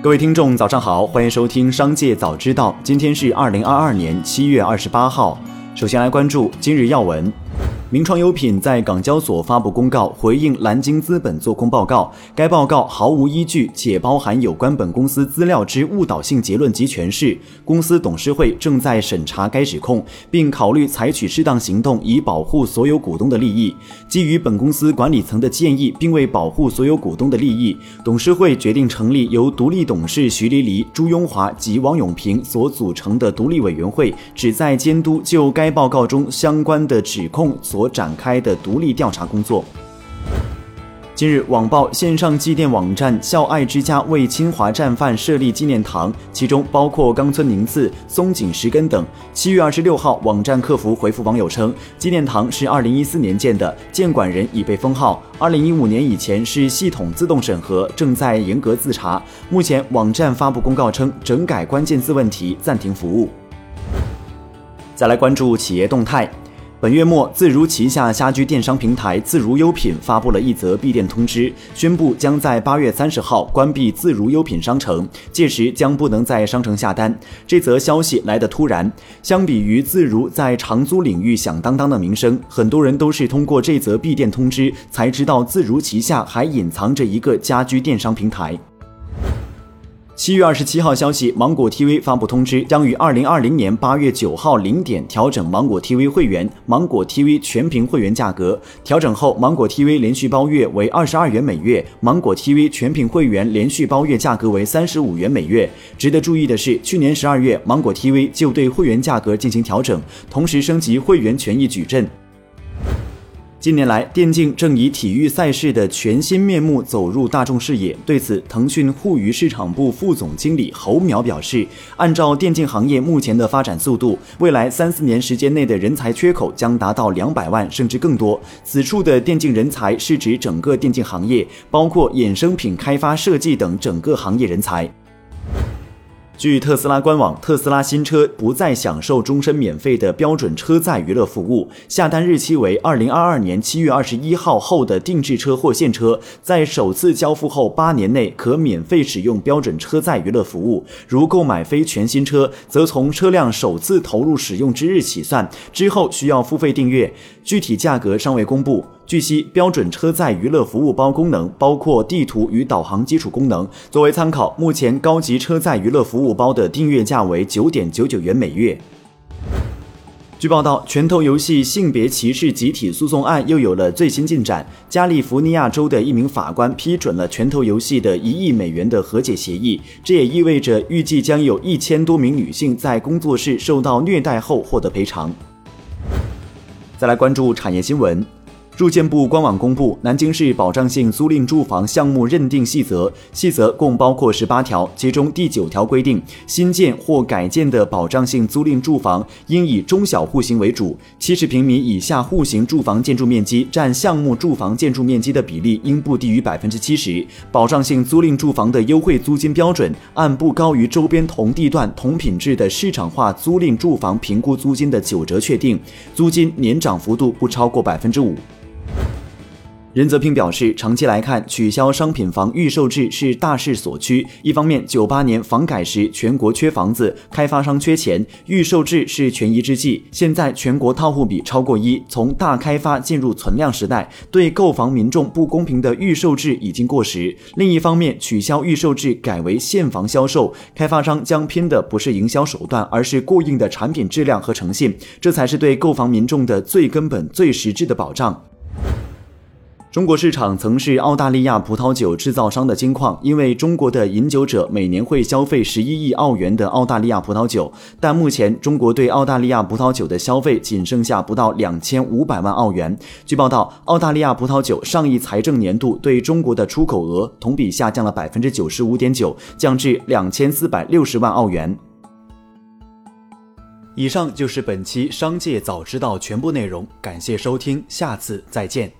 [0.00, 2.70] 各位听众，早上好，欢迎收听《商界早知道》。
[2.84, 5.36] 今天是二零二二年七月二十八号。
[5.74, 7.32] 首先来关注今日要闻。
[7.90, 12.12] 名创优品在港交所发布公告，回应蓝鲸资本做空报告。
[12.34, 17.34] 该报告毫无依据，且包含有关本公司资料之误导性结论及诠释。
[17.64, 23.74] 公司董事会正在审查该指控，并考虑采取适当行动以保护所有股东的利益。
[24.06, 27.74] 基于本公司管理层的建议，并为保护所有股东的利益，
[28.04, 37.56] 董事会决定成立由独立董事徐黎黎、朱雍华及王永平所组成的独立委员会，旨在监督就该报告中相关的指控。
[37.78, 39.64] 所展开的独立调查工作。
[41.14, 49.04] 近日，网曝线上祭奠网站“孝爱之家”为侵华战犯设立纪念堂，其中包括冈村宁次、松井石根等。
[49.32, 55.22] 七月二十六号，网站客服回复网友称，纪念堂是二零一四年建的，建管人已被封号。
[55.38, 59.22] 二零一五年以前是系统自动审核，正在严格自查。
[59.50, 63.28] 目前，网站发布公告称，整改关键字问题，暂停服务。
[64.96, 66.28] 再来关注企业动态。
[66.80, 77.12] 本月末，自如旗下家居电商平台自如优品发布了一则闭店通知，宣布将在八月三十号关闭自如优品商城，届时将不能在商城下单。
[77.48, 78.92] 这则消息来得突然，
[79.24, 88.56] 相比于自如在长租领域响当当的名声，很多人都是通过这则闭店通知才知道自如旗下还隐藏着一个家居电商平台。
[90.18, 98.60] 七月二十七号消息，芒果 TV 发布通知，将于二零二零年八月九号零点调整芒果 TV 会员、芒果 TV 全屏会员价格。
[98.82, 105.70] 调整后，芒果 TV 连续包月为二十二元每月，芒果 TV 全屏会员连续包月价格为三十五元每月。
[105.96, 112.04] 值得注意的是，去年十二月，芒果 TV 就对会员价格进行调整，同时升级会员权益矩阵。
[113.60, 117.94] 近年来，电竞正以体育赛事的全新面目走入大众视野。
[118.06, 121.66] 对此，腾讯互娱市场部副总经理侯淼表示
[121.98, 128.40] ：“按照电竞行业目前的发展速度，未来三四年时间内的人才缺口将达到两百万甚至更多。
[128.62, 134.88] 此处的电竞人才是指整个电竞行业，包括衍生品开发、设计等整个行业人才。”
[136.38, 141.68] 据特斯拉官网，特斯拉新车不再享受终身免费的标准车载娱乐服务。
[141.88, 150.86] 下单日期为二零二二年七月二十一号后的定制车或现车，在首次交付后八年内可免费使用标准车载娱乐服务。
[151.08, 157.12] 如购买非全新车，则从车辆首次投入使用之日起算，之后需要付费订阅，
[157.42, 158.84] 具体价格尚未公布。
[159.08, 163.66] 据悉，标准车载娱乐服务包功能包括地图与导航基础功能。
[163.90, 168.78] 作为参考，目前高级车载娱乐服务包的订阅价为九点九九元每月。
[170.38, 174.66] 据报道，拳头游戏性别歧视集体诉讼案又有了最新进展。
[174.90, 185.34] 加利福尼亚州的一名法官批准了拳头游戏的一亿美元的和解协议，这也意味着预计将有一千多名女性在工作室受到虐待后获得赔偿。
[186.98, 188.22] 再来关注产业新闻。
[188.78, 207.26] 住建部官网公布南京市保障性租赁住房项目认定细则，细则共包括十八条，其中第九条规定，新建或改建的保障性租赁住房应以中小户型为主，七十平米以下户型住房建筑面积占项目住房建筑面积的比例应不低于百分之七十。
[207.50, 215.76] 保障性租赁住房的优惠租金标准按不高于周边同地段同品质的市场化租赁住房评估租金的九折确定，
[216.14, 218.36] 租金年涨幅度不超过百分之五。
[219.94, 224.24] 任泽平表示，长期来看，取消商品房预售制是大势所趋。
[224.42, 230.04] 一方面，九八年房改时全国缺房子，开发商缺钱，预售制是权宜之计。
[230.12, 237.34] 现在全国套户比超过一，从大开发进入存量时代，对购房民众不公平的预售制已经过时。
[237.56, 248.44] 另一方面，取消预售制改为现房销售，开发商将拼的不是营销手段，而是过硬的产品质量和诚信，这才是对购房民众的最根本、最实质的保障。
[249.90, 262.96] 中国市场曾是澳大利亚葡萄酒制造商的金矿，因为中国的饮酒者每年会消费十一亿澳元的澳大利亚葡萄酒，但目前中国对澳大利亚葡萄酒的消费仅剩下不到两千五百万澳元。
[263.24, 271.74] 据报道，澳大利亚葡萄酒上一财政年度对中国的出口额同比下降了百分之九十五点九，降至两千四百六十万澳元。
[273.94, 278.97] 以上就是本期商界早知道全部内容，感谢收听，下次再见。